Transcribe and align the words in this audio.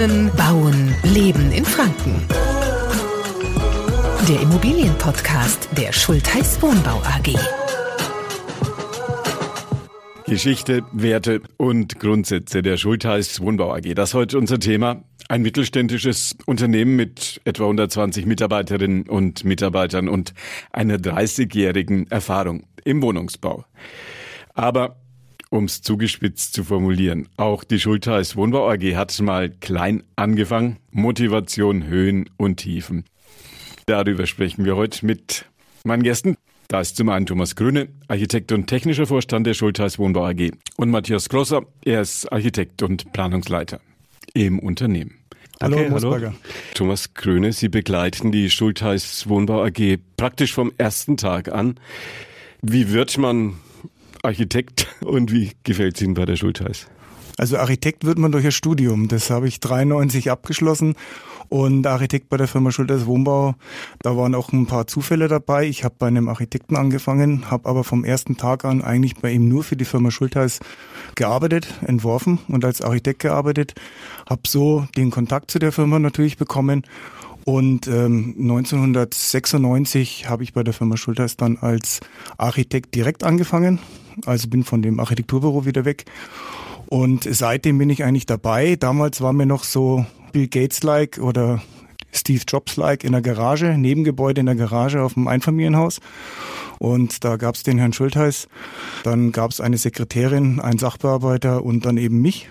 Wohnen, 0.00 0.30
Bauen, 0.34 0.94
Leben 1.12 1.52
in 1.52 1.62
Franken. 1.62 2.26
Der 4.26 4.40
Immobilienpodcast 4.40 5.68
der 5.76 5.92
Schultheiß 5.92 6.62
Wohnbau 6.62 7.02
AG. 7.04 7.34
Geschichte, 10.24 10.84
Werte 10.92 11.42
und 11.58 12.00
Grundsätze 12.00 12.62
der 12.62 12.78
Schultheiß 12.78 13.42
Wohnbau 13.42 13.74
AG. 13.74 13.92
Das 13.94 14.10
ist 14.10 14.14
heute 14.14 14.38
unser 14.38 14.58
Thema. 14.58 15.04
Ein 15.28 15.42
mittelständisches 15.42 16.34
Unternehmen 16.46 16.96
mit 16.96 17.42
etwa 17.44 17.64
120 17.64 18.24
Mitarbeiterinnen 18.24 19.06
und 19.06 19.44
Mitarbeitern 19.44 20.08
und 20.08 20.32
einer 20.72 20.96
30-jährigen 20.96 22.10
Erfahrung 22.10 22.64
im 22.84 23.02
Wohnungsbau. 23.02 23.66
Aber 24.54 24.99
um 25.50 25.64
es 25.64 25.82
zugespitzt 25.82 26.54
zu 26.54 26.64
formulieren, 26.64 27.28
auch 27.36 27.64
die 27.64 27.80
Schultheiß 27.80 28.36
Wohnbau 28.36 28.70
AG 28.70 28.94
hat 28.94 29.20
mal 29.20 29.50
klein 29.50 30.04
angefangen. 30.16 30.78
Motivation, 30.92 31.84
Höhen 31.84 32.30
und 32.36 32.58
Tiefen. 32.58 33.04
Darüber 33.86 34.26
sprechen 34.26 34.64
wir 34.64 34.76
heute 34.76 35.04
mit 35.04 35.44
meinen 35.84 36.04
Gästen. 36.04 36.36
Da 36.68 36.80
ist 36.80 36.96
zum 36.96 37.08
einen 37.08 37.26
Thomas 37.26 37.56
Grüne, 37.56 37.88
Architekt 38.06 38.52
und 38.52 38.68
technischer 38.68 39.06
Vorstand 39.06 39.44
der 39.44 39.54
Schultheiß 39.54 39.98
Wohnbau 39.98 40.24
AG 40.24 40.52
und 40.76 40.90
Matthias 40.90 41.28
Grosser, 41.28 41.62
er 41.84 42.02
ist 42.02 42.32
Architekt 42.32 42.82
und 42.82 43.12
Planungsleiter 43.12 43.80
im 44.34 44.60
Unternehmen. 44.60 45.16
Hallo, 45.60 45.78
Okay, 45.78 45.90
hallo. 45.90 46.32
Thomas 46.74 47.12
Grüne, 47.12 47.52
Sie 47.52 47.68
begleiten 47.68 48.30
die 48.30 48.48
Schultheiß 48.50 49.28
Wohnbau 49.28 49.64
AG 49.64 49.98
praktisch 50.16 50.54
vom 50.54 50.72
ersten 50.78 51.16
Tag 51.16 51.52
an. 51.52 51.80
Wie 52.62 52.92
wird 52.92 53.18
man 53.18 53.54
Architekt 54.22 54.86
und 55.04 55.32
wie 55.32 55.52
gefällt 55.64 55.96
es 55.96 56.02
Ihnen 56.02 56.14
bei 56.14 56.26
der 56.26 56.36
Schultheiß? 56.36 56.86
Also 57.38 57.56
Architekt 57.56 58.04
wird 58.04 58.18
man 58.18 58.32
durch 58.32 58.44
ein 58.44 58.52
Studium. 58.52 59.08
Das 59.08 59.30
habe 59.30 59.48
ich 59.48 59.60
93 59.60 60.30
abgeschlossen 60.30 60.94
und 61.48 61.86
Architekt 61.86 62.28
bei 62.28 62.36
der 62.36 62.48
Firma 62.48 62.70
Schulters 62.70 63.06
Wohnbau. 63.06 63.54
Da 64.00 64.16
waren 64.16 64.34
auch 64.34 64.52
ein 64.52 64.66
paar 64.66 64.86
Zufälle 64.86 65.26
dabei. 65.26 65.66
Ich 65.66 65.84
habe 65.84 65.94
bei 65.98 66.06
einem 66.08 66.28
Architekten 66.28 66.76
angefangen, 66.76 67.50
habe 67.50 67.68
aber 67.68 67.82
vom 67.82 68.04
ersten 68.04 68.36
Tag 68.36 68.64
an 68.64 68.82
eigentlich 68.82 69.16
bei 69.16 69.32
ihm 69.32 69.48
nur 69.48 69.64
für 69.64 69.76
die 69.76 69.84
Firma 69.84 70.10
Schultheiß 70.10 70.60
gearbeitet, 71.14 71.66
entworfen 71.86 72.38
und 72.48 72.64
als 72.64 72.82
Architekt 72.82 73.20
gearbeitet. 73.20 73.74
Habe 74.28 74.42
so 74.46 74.86
den 74.96 75.10
Kontakt 75.10 75.50
zu 75.50 75.58
der 75.58 75.72
Firma 75.72 75.98
natürlich 75.98 76.36
bekommen. 76.36 76.84
Und 77.50 77.88
ähm, 77.88 78.36
1996 78.38 80.28
habe 80.28 80.44
ich 80.44 80.52
bei 80.52 80.62
der 80.62 80.72
Firma 80.72 80.96
Schultheiß 80.96 81.36
dann 81.36 81.56
als 81.56 81.98
Architekt 82.38 82.94
direkt 82.94 83.24
angefangen. 83.24 83.80
Also 84.24 84.48
bin 84.48 84.62
von 84.62 84.82
dem 84.82 85.00
Architekturbüro 85.00 85.66
wieder 85.66 85.84
weg 85.84 86.04
und 86.86 87.26
seitdem 87.28 87.78
bin 87.78 87.90
ich 87.90 88.04
eigentlich 88.04 88.26
dabei. 88.26 88.76
Damals 88.76 89.20
war 89.20 89.32
mir 89.32 89.46
noch 89.46 89.64
so 89.64 90.06
Bill 90.30 90.46
Gates-like 90.46 91.18
oder 91.18 91.60
Steve 92.12 92.42
Jobs-like 92.46 93.02
in 93.02 93.10
der 93.10 93.20
Garage, 93.20 93.76
Nebengebäude 93.76 94.38
in 94.38 94.46
der 94.46 94.54
Garage 94.54 95.02
auf 95.02 95.14
dem 95.14 95.26
Einfamilienhaus. 95.26 95.98
Und 96.78 97.24
da 97.24 97.34
gab 97.34 97.56
es 97.56 97.64
den 97.64 97.78
Herrn 97.78 97.92
Schultheiß, 97.92 98.46
dann 99.02 99.32
gab 99.32 99.50
es 99.50 99.60
eine 99.60 99.76
Sekretärin, 99.76 100.60
einen 100.60 100.78
Sachbearbeiter 100.78 101.64
und 101.64 101.84
dann 101.84 101.96
eben 101.96 102.22
mich. 102.22 102.48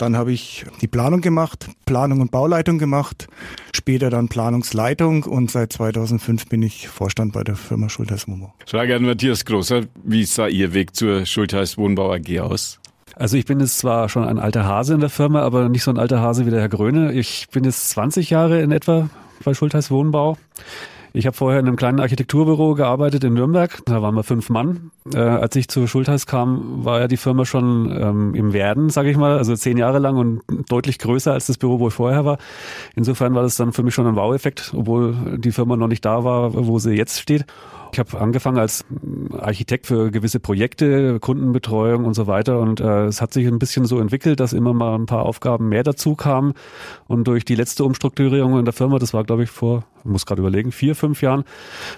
Dann 0.00 0.16
habe 0.16 0.32
ich 0.32 0.64
die 0.80 0.88
Planung 0.88 1.20
gemacht, 1.20 1.68
Planung 1.84 2.22
und 2.22 2.30
Bauleitung 2.30 2.78
gemacht, 2.78 3.28
später 3.74 4.08
dann 4.08 4.28
Planungsleitung 4.28 5.24
und 5.24 5.50
seit 5.50 5.74
2005 5.74 6.46
bin 6.46 6.62
ich 6.62 6.88
Vorstand 6.88 7.34
bei 7.34 7.44
der 7.44 7.54
Firma 7.54 7.90
Schultheiß 7.90 8.26
Wohnbau. 8.26 8.54
Frage 8.64 8.96
an 8.96 9.02
Matthias 9.02 9.44
Grosser, 9.44 9.82
wie 10.02 10.24
sah 10.24 10.46
Ihr 10.46 10.72
Weg 10.72 10.96
zur 10.96 11.26
Schultheiß 11.26 11.76
Wohnbau 11.76 12.14
AG 12.14 12.40
aus? 12.40 12.80
Also 13.14 13.36
ich 13.36 13.44
bin 13.44 13.60
jetzt 13.60 13.76
zwar 13.76 14.08
schon 14.08 14.24
ein 14.24 14.38
alter 14.38 14.64
Hase 14.64 14.94
in 14.94 15.00
der 15.00 15.10
Firma, 15.10 15.42
aber 15.42 15.68
nicht 15.68 15.82
so 15.82 15.90
ein 15.90 15.98
alter 15.98 16.22
Hase 16.22 16.46
wie 16.46 16.50
der 16.50 16.60
Herr 16.60 16.70
Gröne. 16.70 17.12
Ich 17.12 17.48
bin 17.52 17.64
jetzt 17.64 17.90
20 17.90 18.30
Jahre 18.30 18.62
in 18.62 18.72
etwa 18.72 19.10
bei 19.44 19.52
Schultheiß 19.52 19.90
Wohnbau. 19.90 20.38
Ich 21.12 21.26
habe 21.26 21.36
vorher 21.36 21.58
in 21.58 21.66
einem 21.66 21.76
kleinen 21.76 21.98
Architekturbüro 21.98 22.74
gearbeitet 22.74 23.24
in 23.24 23.34
Nürnberg. 23.34 23.80
Da 23.86 24.00
waren 24.00 24.14
wir 24.14 24.22
fünf 24.22 24.48
Mann. 24.48 24.92
Äh, 25.12 25.18
als 25.18 25.56
ich 25.56 25.68
zu 25.68 25.86
Schultheiß 25.86 26.26
kam, 26.26 26.84
war 26.84 27.00
ja 27.00 27.08
die 27.08 27.16
Firma 27.16 27.44
schon 27.44 27.90
ähm, 27.90 28.34
im 28.34 28.52
Werden, 28.52 28.90
sage 28.90 29.10
ich 29.10 29.16
mal, 29.16 29.36
also 29.36 29.56
zehn 29.56 29.76
Jahre 29.76 29.98
lang 29.98 30.16
und 30.16 30.42
deutlich 30.68 30.98
größer 30.98 31.32
als 31.32 31.46
das 31.46 31.58
Büro, 31.58 31.80
wo 31.80 31.88
ich 31.88 31.94
vorher 31.94 32.24
war. 32.24 32.38
Insofern 32.94 33.34
war 33.34 33.42
das 33.42 33.56
dann 33.56 33.72
für 33.72 33.82
mich 33.82 33.94
schon 33.94 34.06
ein 34.06 34.14
Wow-Effekt, 34.14 34.72
obwohl 34.76 35.38
die 35.38 35.52
Firma 35.52 35.76
noch 35.76 35.88
nicht 35.88 36.04
da 36.04 36.22
war, 36.22 36.54
wo 36.54 36.78
sie 36.78 36.92
jetzt 36.92 37.20
steht. 37.20 37.44
Ich 37.92 37.98
habe 37.98 38.20
angefangen 38.20 38.58
als 38.58 38.84
Architekt 39.36 39.86
für 39.86 40.10
gewisse 40.10 40.38
Projekte, 40.38 41.18
Kundenbetreuung 41.18 42.04
und 42.04 42.14
so 42.14 42.26
weiter. 42.28 42.60
Und 42.60 42.80
äh, 42.80 43.06
es 43.06 43.20
hat 43.20 43.32
sich 43.32 43.46
ein 43.48 43.58
bisschen 43.58 43.84
so 43.84 43.98
entwickelt, 43.98 44.38
dass 44.38 44.52
immer 44.52 44.72
mal 44.72 44.94
ein 44.94 45.06
paar 45.06 45.26
Aufgaben 45.26 45.68
mehr 45.68 45.82
dazu 45.82 46.14
kamen. 46.14 46.54
Und 47.08 47.26
durch 47.26 47.44
die 47.44 47.56
letzte 47.56 47.84
Umstrukturierung 47.84 48.58
in 48.58 48.64
der 48.64 48.74
Firma, 48.74 48.98
das 49.00 49.12
war 49.12 49.24
glaube 49.24 49.42
ich 49.42 49.50
vor, 49.50 49.84
muss 50.04 50.26
gerade 50.26 50.40
überlegen, 50.40 50.72
vier, 50.72 50.94
fünf 50.94 51.22
Jahren, 51.22 51.44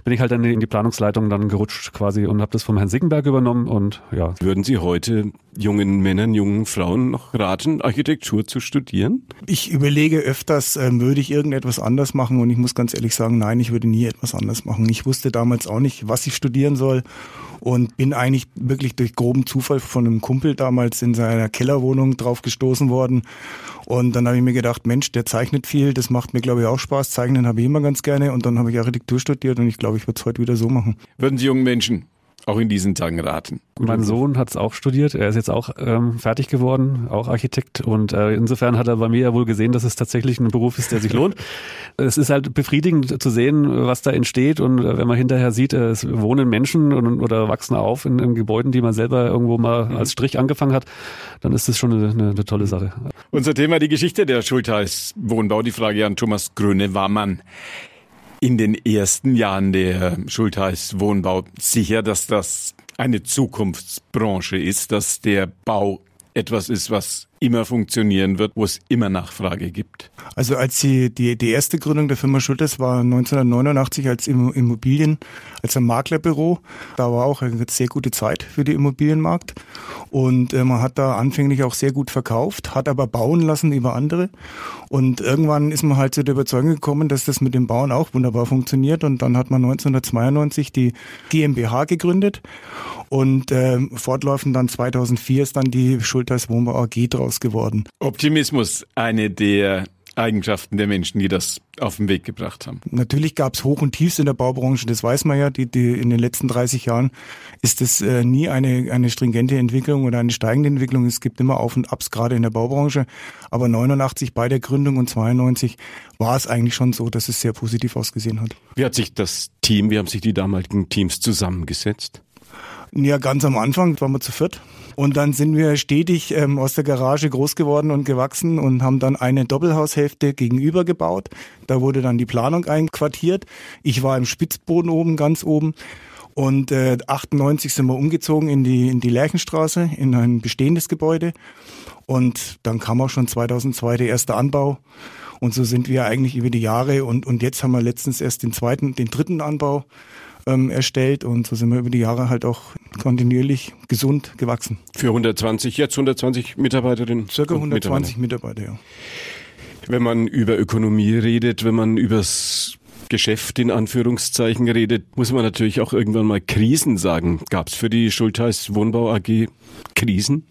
bin 0.05 0.13
ich 0.13 0.21
halt 0.21 0.33
dann 0.33 0.45
in 0.45 0.61
die 0.61 0.67
Planungsleitung 0.67 1.31
dann 1.31 1.49
gerutscht 1.49 1.93
quasi 1.93 2.27
und 2.27 2.41
habe 2.41 2.53
das 2.53 2.63
vom 2.63 2.77
Herrn 2.77 2.89
Sickenberg 2.89 3.27
übernommen. 3.27 3.69
Und 3.69 4.03
ja, 4.11 4.35
Würden 4.41 4.65
Sie 4.65 4.79
heute 4.79 5.33
jungen 5.57 6.01
Männern, 6.01 6.35
jungen 6.35 6.67
Frauen 6.67 7.11
noch 7.11 7.35
raten, 7.35 7.81
Architektur 7.83 8.47
zu 8.47 8.61
studieren? 8.61 9.27
Ich 9.47 9.71
überlege 9.71 10.19
öfters, 10.19 10.77
ähm, 10.77 11.01
würde 11.01 11.21
ich 11.21 11.31
irgendetwas 11.31 11.79
anders 11.79 12.15
machen 12.15 12.41
und 12.41 12.51
ich 12.51 12.57
muss 12.57 12.75
ganz 12.75 12.95
ehrlich 12.95 13.15
sagen, 13.15 13.39
nein, 13.39 13.61
ich 13.61 13.73
würde 13.73 13.89
nie 13.89 14.07
etwas 14.07 14.35
anders 14.35 14.65
machen. 14.65 14.89
Ich 14.89 15.07
wusste 15.07 15.31
damals 15.31 15.67
auch 15.67 15.81
nicht, 15.81 16.09
was 16.09 16.27
ich 16.27 16.35
studieren 16.35 16.77
soll 16.77 17.03
und 17.61 17.97
bin 17.97 18.13
eigentlich 18.13 18.49
wirklich 18.57 18.97
durch 18.97 19.15
groben 19.15 19.47
Zufall 19.47 19.79
von 19.79 20.07
einem 20.07 20.21
Kumpel 20.21 20.57
damals 20.57 21.01
in 21.01 21.15
seiner 21.15 21.49
Kellerwohnung 21.49 22.17
drauf 22.17 22.43
gestoßen 22.43 22.89
worden 22.89 23.23
und 23.87 24.17
dann 24.17 24.27
habe 24.27 24.37
ich 24.37 24.43
mir 24.43 24.53
gedacht, 24.53 24.87
Mensch, 24.87 25.13
der 25.13 25.27
zeichnet 25.27 25.67
viel, 25.67 25.95
das 25.95 26.11
macht 26.11 26.35
mir 26.35 26.41
glaube 26.41 26.63
ich 26.63 26.67
auch 26.67 26.79
Spaß, 26.79 27.11
zeichnen 27.11 27.47
habe 27.47 27.61
ich 27.61 27.67
immer 27.67 27.81
ganz 27.81 27.92
gerne 28.01 28.33
und 28.33 28.47
dann 28.47 28.59
habe 28.59 28.71
ich 28.71 28.79
Architektur 28.79 29.21
studiert 29.21 29.59
und 29.59 29.69
ich 29.69 29.77
glaube, 29.77 29.99
ich 29.99 30.07
würde 30.07 30.19
es 30.19 30.25
heute 30.25 30.41
wieder 30.41 30.57
so 30.57 30.71
machen. 30.71 30.97
Würden 31.19 31.37
Sie 31.37 31.45
jungen 31.45 31.65
Menschen 31.65 32.07
auch 32.47 32.59
in 32.59 32.69
diesen 32.69 32.95
Tagen 32.95 33.21
raten? 33.21 33.61
Mein 33.79 34.03
Sohn 34.03 34.37
hat 34.37 34.51
es 34.51 34.57
auch 34.57 34.75
studiert. 34.75 35.15
Er 35.15 35.29
ist 35.29 35.37
jetzt 35.37 35.51
auch 35.51 35.71
ähm, 35.79 36.19
fertig 36.19 36.49
geworden, 36.49 37.09
auch 37.09 37.29
Architekt. 37.29 37.81
Und 37.81 38.13
äh, 38.13 38.35
insofern 38.35 38.79
hat 38.79 38.89
er 38.89 38.97
bei 38.97 39.09
mir 39.09 39.21
ja 39.21 39.33
wohl 39.33 39.45
gesehen, 39.45 39.73
dass 39.73 39.85
es 39.85 39.97
tatsächlich 39.97 40.41
ein 40.41 40.49
Beruf 40.49 40.79
ist, 40.79 40.93
der 40.93 41.01
sich 41.01 41.13
lohnt. 41.13 41.35
es 41.97 42.19
ist 42.19 42.31
halt 42.31 42.55
befriedigend 42.55 43.23
zu 43.23 43.31
sehen, 43.31 43.87
was 43.87 44.03
da 44.03 44.11
entsteht. 44.11 44.61
Und 44.61 44.79
äh, 44.79 44.99
wenn 44.99 45.07
man 45.07 45.17
hinterher 45.17 45.53
sieht, 45.53 45.73
äh, 45.73 45.91
es 45.91 46.07
wohnen 46.09 46.49
Menschen 46.49 46.93
und, 46.93 47.21
oder 47.21 47.49
wachsen 47.49 47.77
auf 47.77 48.05
in, 48.05 48.19
in 48.19 48.35
Gebäuden, 48.35 48.73
die 48.73 48.83
man 48.83 48.93
selber 48.93 49.27
irgendwo 49.27 49.59
mal 49.59 49.97
als 49.97 50.13
Strich 50.13 50.39
angefangen 50.39 50.73
hat, 50.73 50.85
dann 51.41 51.53
ist 51.53 51.69
das 51.69 51.79
schon 51.79 51.93
eine, 51.93 52.11
eine, 52.11 52.31
eine 52.31 52.45
tolle 52.45 52.67
Sache. 52.67 52.93
Unser 53.31 53.55
Thema 53.55 53.79
die 53.79 53.89
Geschichte 53.89 54.27
der 54.27 54.43
Schultheiß 54.43 55.15
Wohnbau. 55.17 55.63
Die 55.63 55.71
Frage 55.71 56.05
an 56.07 56.17
Thomas 56.17 56.55
Grüne 56.55 56.95
war 56.95 57.09
man 57.09 57.43
in 58.43 58.59
den 58.59 58.75
ersten 58.75 59.37
Jahren 59.37 59.73
der 59.73 60.19
Schultheiß 60.27 60.99
Wohnbau 60.99 61.45
sicher, 61.61 62.03
dass 62.03 62.27
das 62.27 62.75
eine 62.99 63.23
Zukunftsbranche 63.23 64.59
ist, 64.59 64.91
dass 64.91 65.21
der 65.21 65.47
Bau 65.47 66.01
etwas 66.35 66.69
ist, 66.69 66.91
was 66.91 67.29
immer 67.43 67.65
funktionieren 67.65 68.39
wird, 68.39 68.53
wo 68.55 68.65
es 68.65 68.79
immer 68.89 69.09
Nachfrage 69.09 69.73
gibt? 69.73 70.11
Also 70.37 70.57
als 70.57 70.79
die, 70.79 71.13
die, 71.13 71.37
die 71.37 71.51
erste 71.51 71.79
Gründung 71.79 72.07
der 72.07 72.17
Firma 72.17 72.41
Schulters 72.41 72.79
war 72.79 73.01
1989 73.01 74.09
als 74.09 74.29
Immobilien, 74.29 75.19
als 75.63 75.77
ein 75.77 75.85
Maklerbüro. 75.85 76.61
Da 76.97 77.11
war 77.11 77.27
auch 77.27 77.43
eine 77.43 77.65
sehr 77.69 77.89
gute 77.89 78.13
Zeit 78.13 78.45
für 78.45 78.63
den 78.63 78.77
Immobilienmarkt. 78.77 79.55
Und 80.11 80.53
äh, 80.53 80.65
man 80.65 80.81
hat 80.81 80.99
da 80.99 81.17
anfänglich 81.17 81.65
auch 81.65 81.75
sehr 81.75 81.93
gut 81.93 82.11
verkauft, 82.11 82.75
hat 82.75 82.89
aber 82.89 83.07
bauen 83.09 83.41
lassen 83.41 83.73
über 83.73 83.95
andere. 83.95 84.31
Und 84.89 85.21
irgendwann 85.21 85.73
ist 85.73 85.83
man 85.83 85.97
halt 85.97 86.15
zu 86.15 86.23
der 86.23 86.35
Überzeugung 86.35 86.71
gekommen, 86.71 87.09
dass 87.09 87.25
das 87.25 87.41
mit 87.41 87.55
dem 87.55 87.67
Bauen 87.67 87.91
auch 87.91 88.15
wunderbar 88.15 88.47
funktioniert. 88.47 89.03
Und 89.03 89.21
dann 89.21 89.37
hat 89.37 89.51
man 89.51 89.65
1992 89.65 90.71
die 90.71 90.93
GmbH 91.31 91.87
gegründet. 91.87 92.41
Und 93.09 93.51
äh, 93.51 93.79
fortlaufend 93.95 94.55
dann 94.55 94.69
2004 94.69 95.43
ist 95.43 95.57
dann 95.57 95.71
die 95.71 96.01
Schulters 96.01 96.49
Wohnbau 96.49 96.83
AG 96.83 97.09
draus 97.11 97.32
geworden. 97.41 97.85
Optimismus, 98.01 98.87
eine 98.95 99.31
der 99.31 99.85
Eigenschaften 100.15 100.77
der 100.77 100.87
Menschen, 100.87 101.21
die 101.21 101.29
das 101.29 101.61
auf 101.81 101.97
den 101.97 102.09
Weg 102.09 102.25
gebracht 102.25 102.67
haben. 102.67 102.81
Natürlich 102.91 103.35
gab 103.35 103.55
es 103.55 103.65
Hoch 103.65 103.81
und 103.81 103.93
Tiefs 103.93 104.19
in 104.19 104.27
der 104.27 104.35
Baubranche, 104.35 104.85
das 104.87 105.03
weiß 105.03 105.25
man 105.25 105.39
ja. 105.39 105.49
Die, 105.49 105.71
die, 105.71 105.93
in 105.93 106.11
den 106.11 106.19
letzten 106.19 106.49
30 106.49 106.85
Jahren 106.85 107.11
ist 107.63 107.81
es 107.81 108.03
äh, 108.03 108.23
nie 108.25 108.49
eine, 108.49 108.93
eine 108.93 109.09
stringente 109.09 109.57
Entwicklung 109.57 110.05
oder 110.05 110.19
eine 110.19 110.33
steigende 110.33 110.69
Entwicklung. 110.69 111.07
Es 111.07 111.21
gibt 111.21 111.41
immer 111.41 111.61
Auf 111.61 111.77
und 111.77 111.93
Abs, 111.93 112.11
gerade 112.11 112.37
in 112.37 112.43
der 112.43 112.51
Baubranche. 112.51 113.07
Aber 113.51 113.69
89 113.69 114.35
bei 114.35 114.49
der 114.49 114.61
Gründung 114.61 114.99
und 114.99 115.09
92 115.09 115.79
war 116.19 116.37
es 116.37 116.47
eigentlich 116.47 116.75
schon 116.75 116.93
so, 116.93 117.09
dass 117.09 117.29
es 117.29 117.41
sehr 117.41 117.55
positiv 117.55 117.97
ausgesehen 117.97 118.41
hat. 118.41 118.55
Wie 118.77 118.85
hat 118.85 118.95
sich 118.95 119.15
das 119.15 119.51
Team, 119.63 119.91
wie 119.91 119.99
haben 119.99 120.09
sich 120.09 120.21
die 120.21 120.35
damaligen 120.35 120.91
Teams 120.91 121.21
zusammengesetzt? 121.21 122.23
Ja, 122.95 123.17
ganz 123.17 123.43
am 123.47 123.57
Anfang 123.57 123.99
waren 124.03 124.13
wir 124.13 124.21
zu 124.21 124.33
viert. 124.33 124.61
Und 124.97 125.17
dann 125.17 125.33
sind 125.33 125.57
wir 125.57 125.77
stetig 125.77 126.35
ähm, 126.35 126.59
aus 126.59 126.75
der 126.75 126.85
Garage 126.85 127.31
groß 127.31 127.57
geworden 127.57 127.91
und 127.91 128.05
gewachsen 128.05 128.59
und 128.59 128.83
haben 128.83 128.99
dann 128.99 129.17
eine 129.17 129.47
Doppelhaushälfte 129.47 130.35
gegenüber 130.35 130.85
gebaut. 130.85 131.31
Da 131.67 131.81
wurde 131.81 132.03
dann 132.03 132.19
die 132.19 132.27
Planung 132.27 132.67
einquartiert. 132.67 133.47
Ich 133.83 134.03
war 134.03 134.19
im 134.19 134.27
Spitzboden 134.27 134.91
oben, 134.91 135.17
ganz 135.17 135.43
oben. 135.43 135.73
Und 136.35 136.71
äh, 136.71 136.99
98 137.07 137.73
sind 137.73 137.87
wir 137.87 137.95
umgezogen 137.95 138.51
in 138.51 138.63
die, 138.63 138.89
in 138.89 139.01
die 139.01 139.09
Lerchenstraße, 139.09 139.91
in 139.97 140.15
ein 140.15 140.43
bestehendes 140.43 140.91
Gebäude. 140.91 141.33
Und 142.05 142.59
dann 142.63 142.79
kam 142.79 143.01
auch 143.01 143.09
schon 143.09 143.27
2002 143.27 143.97
der 143.97 144.09
erste 144.09 144.35
Anbau. 144.35 144.79
Und 145.41 145.55
so 145.55 145.65
sind 145.65 145.89
wir 145.89 146.05
eigentlich 146.05 146.37
über 146.37 146.51
die 146.51 146.61
Jahre 146.61 147.05
und, 147.05 147.27
und 147.27 147.43
jetzt 147.43 147.63
haben 147.63 147.73
wir 147.73 147.83
letztens 147.83 148.21
erst 148.21 148.43
den 148.43 148.53
zweiten, 148.53 148.95
den 148.95 149.07
dritten 149.07 149.41
Anbau 149.41 149.85
ähm, 150.47 150.71
erstellt 150.71 151.25
und 151.25 151.47
so 151.47 151.57
sind 151.57 151.71
wir 151.71 151.79
über 151.79 151.91
die 151.91 151.99
Jahre 151.99 152.29
halt 152.29 152.45
auch 152.45 152.61
kontinuierlich 153.01 153.73
gesund 153.89 154.35
gewachsen. 154.39 154.79
Für 154.97 155.09
120, 155.09 155.77
jetzt 155.77 155.95
120 155.95 156.57
Mitarbeiterinnen? 156.57 157.29
Circa 157.29 157.55
120 157.55 158.17
Mitarbeiter, 158.17 158.61
Mitarbeiter 158.61 158.73
ja. 158.73 158.79
Wenn 159.89 160.03
man 160.03 160.27
über 160.27 160.59
Ökonomie 160.59 161.15
redet, 161.15 161.65
wenn 161.65 161.75
man 161.75 161.97
übers 161.97 162.79
Geschäft 163.09 163.59
in 163.59 163.71
Anführungszeichen 163.71 164.69
redet, 164.69 165.17
muss 165.17 165.33
man 165.33 165.43
natürlich 165.43 165.81
auch 165.81 165.93
irgendwann 165.93 166.25
mal 166.25 166.41
Krisen 166.41 166.97
sagen. 166.97 167.41
Gab 167.51 167.69
es 167.69 167.75
für 167.75 167.91
die 167.91 168.11
Schultheiß 168.11 168.75
Wohnbau 168.75 169.13
AG 169.13 169.49
Krisen? 169.95 170.47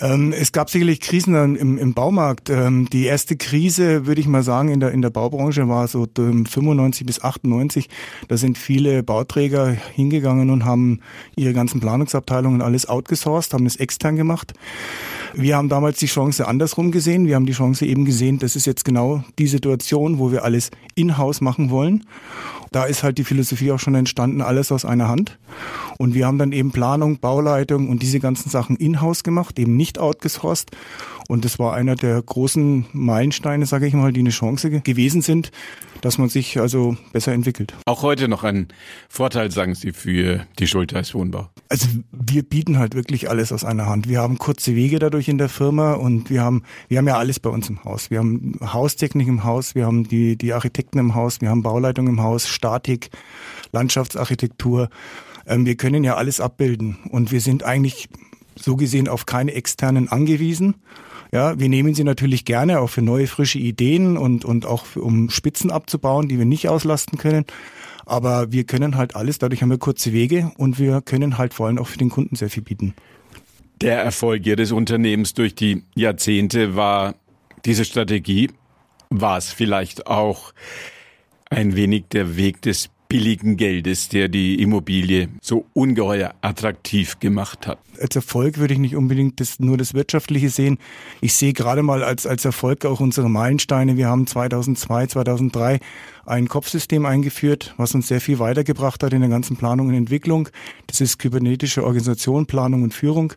Ähm, 0.00 0.32
es 0.32 0.52
gab 0.52 0.70
sicherlich 0.70 1.00
Krisen 1.00 1.56
im, 1.56 1.78
im 1.78 1.94
Baumarkt. 1.94 2.50
Ähm, 2.50 2.88
die 2.90 3.04
erste 3.04 3.36
Krise, 3.36 4.06
würde 4.06 4.20
ich 4.20 4.26
mal 4.26 4.42
sagen, 4.42 4.68
in 4.68 4.80
der, 4.80 4.92
in 4.92 5.02
der 5.02 5.10
Baubranche 5.10 5.68
war 5.68 5.88
so 5.88 6.06
95 6.14 7.06
bis 7.06 7.22
98. 7.22 7.88
Da 8.28 8.36
sind 8.36 8.58
viele 8.58 9.02
Bauträger 9.02 9.68
hingegangen 9.68 10.50
und 10.50 10.64
haben 10.64 11.00
ihre 11.36 11.52
ganzen 11.52 11.80
Planungsabteilungen 11.80 12.62
alles 12.62 12.88
outgesourced, 12.88 13.54
haben 13.54 13.66
es 13.66 13.76
extern 13.76 14.16
gemacht. 14.16 14.52
Wir 15.34 15.56
haben 15.56 15.68
damals 15.68 15.98
die 15.98 16.06
Chance 16.06 16.46
andersrum 16.46 16.90
gesehen. 16.90 17.26
Wir 17.26 17.36
haben 17.36 17.46
die 17.46 17.52
Chance 17.52 17.86
eben 17.86 18.04
gesehen, 18.04 18.38
das 18.38 18.56
ist 18.56 18.66
jetzt 18.66 18.84
genau 18.84 19.22
die 19.38 19.46
Situation, 19.46 20.18
wo 20.18 20.32
wir 20.32 20.44
alles 20.44 20.70
in-house 20.94 21.40
machen 21.40 21.70
wollen. 21.70 22.04
Da 22.70 22.84
ist 22.84 23.02
halt 23.02 23.18
die 23.18 23.24
Philosophie 23.24 23.72
auch 23.72 23.80
schon 23.80 23.94
entstanden, 23.94 24.42
alles 24.42 24.70
aus 24.70 24.84
einer 24.84 25.08
Hand. 25.08 25.38
Und 25.98 26.14
wir 26.14 26.26
haben 26.26 26.38
dann 26.38 26.52
eben 26.52 26.70
Planung, 26.70 27.18
Bauleitung 27.18 27.88
und 27.88 28.02
diese 28.02 28.20
ganzen 28.20 28.48
Sachen 28.48 28.76
in-house 28.76 29.24
gemacht, 29.24 29.58
eben 29.58 29.76
nicht 29.76 29.98
outgesourced. 29.98 30.70
Und 31.28 31.44
das 31.44 31.60
war 31.60 31.74
einer 31.74 31.94
der 31.94 32.20
großen 32.20 32.86
Meilensteine, 32.92 33.64
sage 33.64 33.86
ich 33.86 33.94
mal, 33.94 34.12
die 34.12 34.18
eine 34.18 34.30
Chance 34.30 34.70
gewesen 34.80 35.22
sind, 35.22 35.52
dass 36.00 36.18
man 36.18 36.28
sich 36.28 36.58
also 36.58 36.96
besser 37.12 37.32
entwickelt. 37.32 37.72
Auch 37.86 38.02
heute 38.02 38.26
noch 38.26 38.42
ein 38.42 38.66
Vorteil, 39.08 39.50
sagen 39.52 39.76
Sie, 39.76 39.92
für 39.92 40.46
die 40.58 40.66
Schultheiß 40.66 41.14
Wohnbau? 41.14 41.48
Also 41.68 41.86
wir 42.10 42.42
bieten 42.42 42.78
halt 42.78 42.96
wirklich 42.96 43.30
alles 43.30 43.52
aus 43.52 43.64
einer 43.64 43.86
Hand. 43.86 44.08
Wir 44.08 44.20
haben 44.20 44.38
kurze 44.38 44.74
Wege 44.74 44.98
dadurch 44.98 45.28
in 45.28 45.38
der 45.38 45.48
Firma 45.48 45.92
und 45.92 46.30
wir 46.30 46.42
haben, 46.42 46.64
wir 46.88 46.98
haben 46.98 47.06
ja 47.06 47.16
alles 47.16 47.38
bei 47.38 47.50
uns 47.50 47.68
im 47.68 47.84
Haus. 47.84 48.10
Wir 48.10 48.18
haben 48.18 48.58
Haustechnik 48.60 49.28
im 49.28 49.44
Haus, 49.44 49.76
wir 49.76 49.86
haben 49.86 50.08
die, 50.08 50.36
die 50.36 50.52
Architekten 50.52 50.98
im 50.98 51.14
Haus, 51.14 51.40
wir 51.40 51.50
haben 51.50 51.62
Bauleitung 51.62 52.08
im 52.08 52.20
Haus, 52.22 52.48
Statik, 52.60 53.08
Landschaftsarchitektur. 53.72 54.90
Ähm, 55.46 55.64
wir 55.64 55.76
können 55.76 56.04
ja 56.04 56.16
alles 56.16 56.40
abbilden 56.40 56.98
und 57.10 57.32
wir 57.32 57.40
sind 57.40 57.62
eigentlich 57.62 58.10
so 58.54 58.76
gesehen 58.76 59.08
auf 59.08 59.24
keine 59.24 59.54
externen 59.54 60.08
angewiesen. 60.10 60.74
Ja, 61.32 61.58
wir 61.58 61.70
nehmen 61.70 61.94
sie 61.94 62.04
natürlich 62.04 62.44
gerne 62.44 62.80
auch 62.80 62.90
für 62.90 63.00
neue, 63.00 63.26
frische 63.26 63.58
Ideen 63.58 64.18
und, 64.18 64.44
und 64.44 64.66
auch 64.66 64.84
für, 64.84 65.00
um 65.00 65.30
Spitzen 65.30 65.70
abzubauen, 65.70 66.28
die 66.28 66.36
wir 66.36 66.44
nicht 66.44 66.68
auslasten 66.68 67.18
können. 67.18 67.46
Aber 68.04 68.52
wir 68.52 68.64
können 68.64 68.96
halt 68.96 69.16
alles, 69.16 69.38
dadurch 69.38 69.62
haben 69.62 69.70
wir 69.70 69.78
kurze 69.78 70.12
Wege 70.12 70.52
und 70.58 70.78
wir 70.78 71.00
können 71.00 71.38
halt 71.38 71.54
vor 71.54 71.68
allem 71.68 71.78
auch 71.78 71.86
für 71.86 71.98
den 71.98 72.10
Kunden 72.10 72.36
sehr 72.36 72.50
viel 72.50 72.62
bieten. 72.62 72.94
Der 73.80 74.02
Erfolg 74.02 74.44
Ihres 74.44 74.72
Unternehmens 74.72 75.32
durch 75.32 75.54
die 75.54 75.84
Jahrzehnte 75.94 76.76
war 76.76 77.14
diese 77.64 77.86
Strategie. 77.86 78.50
War 79.08 79.38
es 79.38 79.50
vielleicht 79.50 80.06
auch 80.06 80.52
ein 81.50 81.76
wenig 81.76 82.04
der 82.12 82.36
Weg 82.36 82.62
des 82.62 82.88
billigen 83.10 83.56
Geldes, 83.56 84.08
der 84.08 84.28
die 84.28 84.62
Immobilie 84.62 85.28
so 85.42 85.66
ungeheuer 85.74 86.32
attraktiv 86.42 87.18
gemacht 87.18 87.66
hat. 87.66 87.80
Als 88.00 88.14
Erfolg 88.14 88.58
würde 88.58 88.74
ich 88.74 88.80
nicht 88.80 88.94
unbedingt 88.94 89.40
das, 89.40 89.58
nur 89.58 89.76
das 89.76 89.94
Wirtschaftliche 89.94 90.48
sehen. 90.48 90.78
Ich 91.20 91.34
sehe 91.34 91.52
gerade 91.52 91.82
mal 91.82 92.04
als, 92.04 92.24
als 92.24 92.44
Erfolg 92.44 92.86
auch 92.86 93.00
unsere 93.00 93.28
Meilensteine. 93.28 93.96
Wir 93.96 94.06
haben 94.06 94.28
2002, 94.28 95.08
2003 95.08 95.80
ein 96.24 96.48
Kopfsystem 96.48 97.04
eingeführt, 97.04 97.74
was 97.76 97.96
uns 97.96 98.06
sehr 98.06 98.20
viel 98.20 98.38
weitergebracht 98.38 99.02
hat 99.02 99.12
in 99.12 99.20
der 99.20 99.28
ganzen 99.28 99.56
Planung 99.56 99.88
und 99.88 99.94
Entwicklung. 99.94 100.48
Das 100.86 101.00
ist 101.00 101.18
kybernetische 101.18 101.82
Organisation, 101.82 102.46
Planung 102.46 102.84
und 102.84 102.94
Führung. 102.94 103.32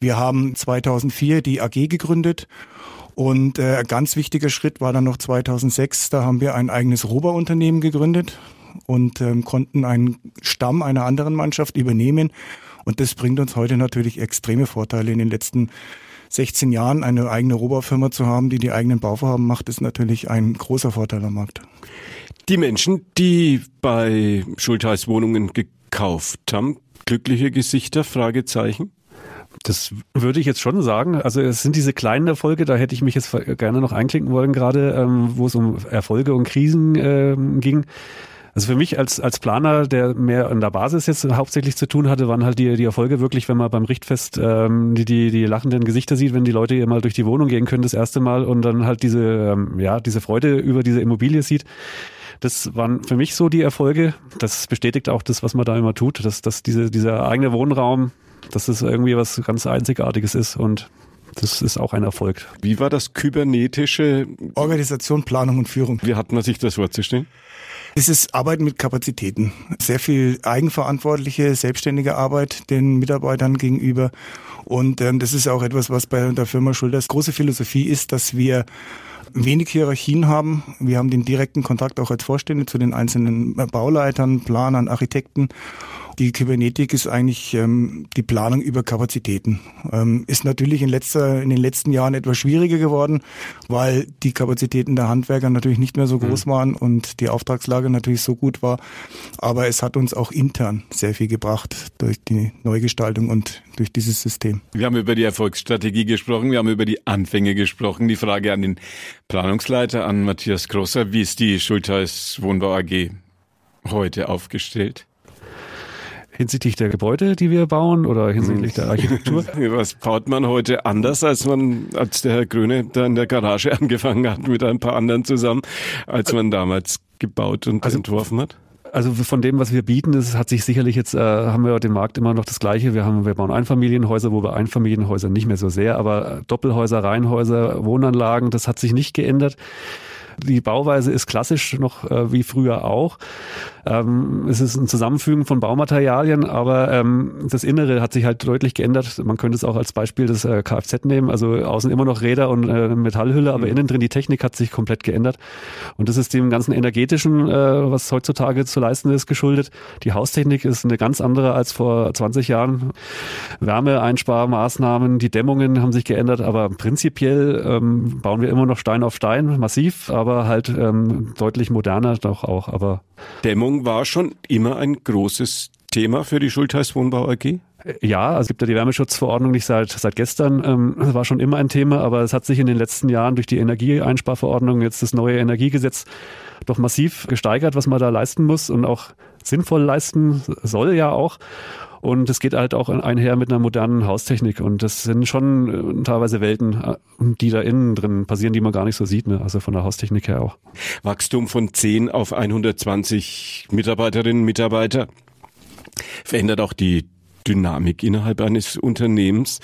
Wir 0.00 0.16
haben 0.16 0.56
2004 0.56 1.40
die 1.40 1.60
AG 1.60 1.88
gegründet 1.88 2.48
und 3.14 3.58
äh, 3.58 3.76
ein 3.76 3.86
ganz 3.86 4.16
wichtiger 4.16 4.48
Schritt 4.48 4.80
war 4.80 4.92
dann 4.92 5.04
noch 5.04 5.16
2006, 5.16 6.10
da 6.10 6.24
haben 6.24 6.40
wir 6.40 6.54
ein 6.54 6.70
eigenes 6.70 7.08
Robo-Unternehmen 7.08 7.80
gegründet 7.80 8.38
und 8.86 9.20
ähm, 9.20 9.44
konnten 9.44 9.84
einen 9.84 10.16
Stamm 10.42 10.82
einer 10.82 11.04
anderen 11.04 11.34
Mannschaft 11.34 11.76
übernehmen. 11.76 12.32
Und 12.84 13.00
das 13.00 13.14
bringt 13.14 13.40
uns 13.40 13.56
heute 13.56 13.76
natürlich 13.76 14.18
extreme 14.20 14.66
Vorteile. 14.66 15.12
In 15.12 15.18
den 15.18 15.30
letzten 15.30 15.70
16 16.28 16.72
Jahren 16.72 17.04
eine 17.04 17.30
eigene 17.30 17.54
Rohbaufirma 17.54 18.10
zu 18.10 18.26
haben, 18.26 18.50
die 18.50 18.58
die 18.58 18.72
eigenen 18.72 18.98
Bauvorhaben 18.98 19.46
macht, 19.46 19.68
ist 19.68 19.80
natürlich 19.80 20.28
ein 20.28 20.54
großer 20.54 20.90
Vorteil 20.90 21.24
am 21.24 21.34
Markt. 21.34 21.60
Die 22.48 22.56
Menschen, 22.56 23.06
die 23.16 23.62
bei 23.80 24.44
Schultheiß 24.56 25.08
Wohnungen 25.08 25.52
gekauft 25.52 26.52
haben, 26.52 26.78
glückliche 27.06 27.50
Gesichter, 27.50 28.04
Fragezeichen? 28.04 28.92
Das 29.64 29.94
würde 30.12 30.40
ich 30.40 30.46
jetzt 30.46 30.60
schon 30.60 30.82
sagen. 30.82 31.16
Also 31.16 31.40
es 31.40 31.62
sind 31.62 31.74
diese 31.74 31.94
kleinen 31.94 32.28
Erfolge, 32.28 32.66
da 32.66 32.76
hätte 32.76 32.94
ich 32.94 33.00
mich 33.00 33.14
jetzt 33.14 33.34
gerne 33.56 33.80
noch 33.80 33.92
einklinken 33.92 34.30
wollen, 34.30 34.52
gerade 34.52 34.90
ähm, 34.92 35.30
wo 35.36 35.46
es 35.46 35.54
um 35.54 35.78
Erfolge 35.90 36.34
und 36.34 36.44
Krisen 36.44 36.94
ähm, 36.96 37.60
ging. 37.60 37.86
Also 38.54 38.68
für 38.68 38.76
mich 38.76 38.98
als, 38.98 39.18
als 39.18 39.40
Planer, 39.40 39.86
der 39.86 40.14
mehr 40.14 40.50
an 40.50 40.60
der 40.60 40.70
Basis 40.70 41.06
jetzt 41.06 41.24
hauptsächlich 41.24 41.76
zu 41.76 41.88
tun 41.88 42.08
hatte, 42.08 42.28
waren 42.28 42.44
halt 42.44 42.58
die, 42.58 42.76
die 42.76 42.84
Erfolge 42.84 43.18
wirklich, 43.20 43.48
wenn 43.48 43.56
man 43.56 43.70
beim 43.70 43.84
Richtfest 43.84 44.38
ähm, 44.38 44.94
die, 44.94 45.06
die, 45.06 45.30
die 45.30 45.46
lachenden 45.46 45.82
Gesichter 45.82 46.14
sieht, 46.14 46.34
wenn 46.34 46.44
die 46.44 46.52
Leute 46.52 46.74
hier 46.74 46.86
mal 46.86 47.00
durch 47.00 47.14
die 47.14 47.26
Wohnung 47.26 47.48
gehen 47.48 47.64
können 47.64 47.82
das 47.82 47.94
erste 47.94 48.20
Mal 48.20 48.44
und 48.44 48.62
dann 48.62 48.84
halt 48.84 49.02
diese, 49.02 49.54
ähm, 49.54 49.80
ja, 49.80 49.98
diese 49.98 50.20
Freude 50.20 50.56
über 50.56 50.82
diese 50.82 51.00
Immobilie 51.00 51.42
sieht. 51.42 51.64
Das 52.38 52.76
waren 52.76 53.02
für 53.02 53.16
mich 53.16 53.34
so 53.34 53.48
die 53.48 53.62
Erfolge. 53.62 54.14
Das 54.38 54.66
bestätigt 54.66 55.08
auch 55.08 55.22
das, 55.22 55.42
was 55.42 55.54
man 55.54 55.64
da 55.64 55.76
immer 55.76 55.94
tut, 55.94 56.24
dass, 56.24 56.42
dass 56.42 56.62
diese, 56.62 56.90
dieser 56.90 57.26
eigene 57.26 57.50
Wohnraum, 57.52 58.12
dass 58.50 58.66
das 58.66 58.82
irgendwie 58.82 59.16
was 59.16 59.40
ganz 59.44 59.66
Einzigartiges 59.66 60.34
ist 60.34 60.56
und 60.56 60.90
das 61.34 61.62
ist 61.62 61.78
auch 61.78 61.92
ein 61.92 62.04
Erfolg. 62.04 62.46
Wie 62.62 62.78
war 62.78 62.90
das 62.90 63.12
kybernetische 63.12 64.26
Organisation, 64.54 65.24
Planung 65.24 65.58
und 65.58 65.68
Führung? 65.68 66.00
Wie 66.02 66.14
hat 66.14 66.32
man 66.32 66.42
sich 66.42 66.58
das 66.58 66.74
vorzustellen? 66.76 67.26
Es 67.96 68.08
ist 68.08 68.34
Arbeiten 68.34 68.64
mit 68.64 68.78
Kapazitäten. 68.78 69.52
Sehr 69.80 70.00
viel 70.00 70.38
eigenverantwortliche, 70.42 71.54
selbstständige 71.54 72.16
Arbeit 72.16 72.70
den 72.70 72.96
Mitarbeitern 72.96 73.56
gegenüber. 73.56 74.10
Und 74.64 75.00
ähm, 75.00 75.18
das 75.18 75.32
ist 75.32 75.46
auch 75.46 75.62
etwas, 75.62 75.90
was 75.90 76.06
bei 76.06 76.30
der 76.32 76.46
Firma 76.46 76.74
Schulters 76.74 77.08
große 77.08 77.32
Philosophie 77.32 77.84
ist, 77.84 78.12
dass 78.12 78.36
wir 78.36 78.64
wenig 79.32 79.68
Hierarchien 79.68 80.26
haben. 80.26 80.62
Wir 80.80 80.98
haben 80.98 81.10
den 81.10 81.24
direkten 81.24 81.62
Kontakt 81.62 82.00
auch 82.00 82.10
als 82.10 82.24
Vorstände 82.24 82.66
zu 82.66 82.78
den 82.78 82.94
einzelnen 82.94 83.54
Bauleitern, 83.54 84.40
Planern, 84.40 84.88
Architekten 84.88 85.48
die 86.18 86.32
Kybernetik 86.32 86.92
ist 86.92 87.06
eigentlich 87.06 87.54
ähm, 87.54 88.06
die 88.16 88.22
Planung 88.22 88.60
über 88.60 88.82
Kapazitäten. 88.82 89.60
Ähm, 89.92 90.24
ist 90.26 90.44
natürlich 90.44 90.82
in, 90.82 90.88
letzter, 90.88 91.42
in 91.42 91.50
den 91.50 91.58
letzten 91.58 91.92
Jahren 91.92 92.14
etwas 92.14 92.38
schwieriger 92.38 92.78
geworden, 92.78 93.22
weil 93.68 94.06
die 94.22 94.32
Kapazitäten 94.32 94.96
der 94.96 95.08
Handwerker 95.08 95.50
natürlich 95.50 95.78
nicht 95.78 95.96
mehr 95.96 96.06
so 96.06 96.18
groß 96.18 96.46
mhm. 96.46 96.50
waren 96.50 96.74
und 96.74 97.20
die 97.20 97.28
Auftragslage 97.28 97.90
natürlich 97.90 98.22
so 98.22 98.36
gut 98.36 98.62
war. 98.62 98.78
Aber 99.38 99.66
es 99.66 99.82
hat 99.82 99.96
uns 99.96 100.14
auch 100.14 100.30
intern 100.30 100.84
sehr 100.90 101.14
viel 101.14 101.28
gebracht 101.28 101.74
durch 101.98 102.22
die 102.22 102.52
Neugestaltung 102.62 103.28
und 103.30 103.62
durch 103.76 103.92
dieses 103.92 104.22
System. 104.22 104.60
Wir 104.72 104.86
haben 104.86 104.96
über 104.96 105.14
die 105.14 105.24
Erfolgsstrategie 105.24 106.04
gesprochen, 106.04 106.50
wir 106.50 106.58
haben 106.58 106.68
über 106.68 106.84
die 106.84 107.06
Anfänge 107.06 107.54
gesprochen. 107.54 108.08
Die 108.08 108.16
Frage 108.16 108.52
an 108.52 108.62
den 108.62 108.76
Planungsleiter, 109.28 110.06
an 110.06 110.22
Matthias 110.22 110.68
Grosser, 110.68 111.12
wie 111.12 111.22
ist 111.22 111.40
die 111.40 111.58
Schultheiß 111.60 112.38
Wohnbau 112.40 112.74
AG 112.76 113.10
heute 113.88 114.28
aufgestellt? 114.28 115.06
Hinsichtlich 116.36 116.76
der 116.76 116.88
Gebäude, 116.88 117.36
die 117.36 117.50
wir 117.50 117.66
bauen 117.66 118.06
oder 118.06 118.30
hinsichtlich 118.30 118.74
der 118.74 118.88
Architektur? 118.88 119.44
Was 119.56 119.94
baut 119.94 120.28
man 120.28 120.46
heute 120.46 120.84
anders, 120.84 121.24
als 121.24 121.46
man, 121.46 121.86
als 121.94 122.22
der 122.22 122.32
Herr 122.32 122.46
Grüne 122.46 122.84
da 122.92 123.06
in 123.06 123.14
der 123.14 123.26
Garage 123.26 123.72
angefangen 123.80 124.28
hat 124.28 124.46
mit 124.46 124.62
ein 124.62 124.80
paar 124.80 124.94
anderen 124.94 125.24
zusammen, 125.24 125.62
als 126.06 126.32
man 126.32 126.50
damals 126.50 126.98
gebaut 127.18 127.66
und 127.66 127.84
also, 127.84 127.96
entworfen 127.96 128.40
hat? 128.40 128.56
Also 128.92 129.12
von 129.12 129.42
dem, 129.42 129.58
was 129.58 129.72
wir 129.72 129.82
bieten, 129.82 130.12
das 130.12 130.36
hat 130.36 130.48
sich 130.48 130.64
sicherlich 130.64 130.94
jetzt, 130.94 131.14
äh, 131.14 131.18
haben 131.18 131.64
wir 131.64 131.78
den 131.80 131.92
Markt 131.92 132.18
immer 132.18 132.34
noch 132.34 132.44
das 132.44 132.60
Gleiche. 132.60 132.94
Wir 132.94 133.04
haben, 133.04 133.26
wir 133.26 133.34
bauen 133.34 133.50
Einfamilienhäuser, 133.50 134.30
wo 134.30 134.42
wir 134.42 134.54
Einfamilienhäuser 134.54 135.28
nicht 135.28 135.46
mehr 135.46 135.56
so 135.56 135.68
sehr, 135.68 135.98
aber 135.98 136.42
Doppelhäuser, 136.46 137.02
Reihenhäuser, 137.02 137.84
Wohnanlagen, 137.84 138.50
das 138.50 138.68
hat 138.68 138.78
sich 138.78 138.92
nicht 138.92 139.14
geändert. 139.14 139.56
Die 140.38 140.60
Bauweise 140.60 141.12
ist 141.12 141.26
klassisch 141.26 141.78
noch 141.78 142.10
äh, 142.10 142.32
wie 142.32 142.42
früher 142.42 142.84
auch. 142.84 143.18
Ähm, 143.86 144.46
es 144.48 144.60
ist 144.60 144.76
ein 144.76 144.88
Zusammenfügen 144.88 145.44
von 145.44 145.60
Baumaterialien, 145.60 146.44
aber 146.44 146.90
ähm, 146.92 147.46
das 147.48 147.64
Innere 147.64 148.00
hat 148.00 148.12
sich 148.12 148.24
halt 148.24 148.46
deutlich 148.46 148.74
geändert. 148.74 149.20
Man 149.24 149.36
könnte 149.36 149.56
es 149.56 149.64
auch 149.64 149.76
als 149.76 149.92
Beispiel 149.92 150.26
des 150.26 150.44
äh, 150.44 150.62
Kfz 150.62 151.04
nehmen. 151.04 151.30
Also 151.30 151.54
außen 151.54 151.90
immer 151.90 152.04
noch 152.04 152.22
Räder 152.22 152.48
und 152.48 152.68
äh, 152.68 152.88
Metallhülle, 152.88 153.52
aber 153.52 153.66
mhm. 153.66 153.72
innen 153.72 153.86
drin 153.86 154.00
die 154.00 154.08
Technik 154.08 154.42
hat 154.44 154.56
sich 154.56 154.70
komplett 154.70 155.02
geändert. 155.04 155.36
Und 155.96 156.08
das 156.08 156.16
ist 156.16 156.32
dem 156.34 156.50
ganzen 156.50 156.72
energetischen, 156.72 157.48
äh, 157.48 157.90
was 157.90 158.10
heutzutage 158.10 158.64
zu 158.64 158.80
leisten 158.80 159.10
ist, 159.10 159.26
geschuldet. 159.26 159.70
Die 160.02 160.12
Haustechnik 160.12 160.64
ist 160.64 160.84
eine 160.84 160.96
ganz 160.96 161.20
andere 161.20 161.52
als 161.54 161.72
vor 161.72 162.12
20 162.12 162.48
Jahren. 162.48 162.92
Wärmeeinsparmaßnahmen, 163.60 165.18
die 165.18 165.30
Dämmungen 165.30 165.82
haben 165.82 165.92
sich 165.92 166.04
geändert, 166.04 166.40
aber 166.40 166.68
prinzipiell 166.68 167.62
ähm, 167.66 168.20
bauen 168.20 168.40
wir 168.40 168.48
immer 168.48 168.66
noch 168.66 168.78
Stein 168.78 169.02
auf 169.02 169.14
Stein, 169.14 169.58
massiv, 169.58 170.10
aber 170.10 170.46
halt 170.46 170.68
ähm, 170.68 171.34
deutlich 171.36 171.70
moderner 171.70 172.16
doch 172.16 172.44
auch. 172.44 172.68
Aber 172.68 173.02
Dämmung 173.44 173.84
war 173.84 174.04
schon 174.04 174.34
immer 174.48 174.76
ein 174.76 175.04
großes 175.04 175.70
Thema 175.90 176.24
für 176.24 176.40
die 176.40 176.50
Schultheiß 176.50 176.94
Wohnbau 176.94 177.28
AG? 177.28 177.60
Ja, 178.00 178.30
also 178.30 178.40
es 178.40 178.48
gibt 178.48 178.62
ja 178.62 178.66
die 178.66 178.74
Wärmeschutzverordnung 178.74 179.50
nicht 179.50 179.66
seit, 179.66 179.90
seit 179.90 180.16
gestern. 180.16 180.62
Ähm, 180.64 180.96
das 180.98 181.12
war 181.12 181.24
schon 181.24 181.40
immer 181.40 181.58
ein 181.58 181.68
Thema, 181.68 182.00
aber 182.00 182.22
es 182.22 182.32
hat 182.32 182.44
sich 182.46 182.58
in 182.58 182.66
den 182.66 182.78
letzten 182.78 183.10
Jahren 183.10 183.34
durch 183.34 183.46
die 183.46 183.58
Energieeinsparverordnung, 183.58 184.80
jetzt 184.80 185.02
das 185.02 185.12
neue 185.12 185.38
Energiegesetz, 185.38 186.06
doch 186.64 186.78
massiv 186.78 187.26
gesteigert, 187.26 187.74
was 187.74 187.86
man 187.86 187.98
da 187.98 188.08
leisten 188.08 188.44
muss 188.44 188.70
und 188.70 188.86
auch 188.86 189.10
sinnvoll 189.42 189.82
leisten 189.82 190.42
soll 190.62 190.94
ja 190.94 191.10
auch. 191.10 191.38
Und 192.00 192.28
es 192.28 192.38
geht 192.38 192.52
halt 192.52 192.74
auch 192.74 192.90
einher 192.90 193.34
mit 193.36 193.50
einer 193.50 193.58
modernen 193.58 194.06
Haustechnik. 194.06 194.60
Und 194.60 194.82
das 194.82 195.04
sind 195.04 195.26
schon 195.26 196.00
äh, 196.00 196.02
teilweise 196.02 196.42
Welten, 196.42 196.82
äh, 196.82 196.96
die 197.18 197.48
da 197.48 197.62
innen 197.62 197.94
drin 197.94 198.26
passieren, 198.26 198.52
die 198.52 198.60
man 198.60 198.72
gar 198.72 198.84
nicht 198.84 198.96
so 198.96 199.06
sieht. 199.06 199.26
Ne? 199.26 199.40
Also 199.42 199.60
von 199.60 199.72
der 199.72 199.84
Haustechnik 199.84 200.28
her 200.28 200.42
auch. 200.42 200.58
Wachstum 201.02 201.48
von 201.48 201.72
10 201.72 202.10
auf 202.10 202.34
120 202.34 203.68
Mitarbeiterinnen 203.70 204.42
und 204.42 204.44
Mitarbeiter 204.44 205.08
verändert 206.24 206.60
auch 206.60 206.74
die 206.74 207.06
Dynamik 207.46 208.02
innerhalb 208.02 208.40
eines 208.40 208.76
Unternehmens. 208.76 209.60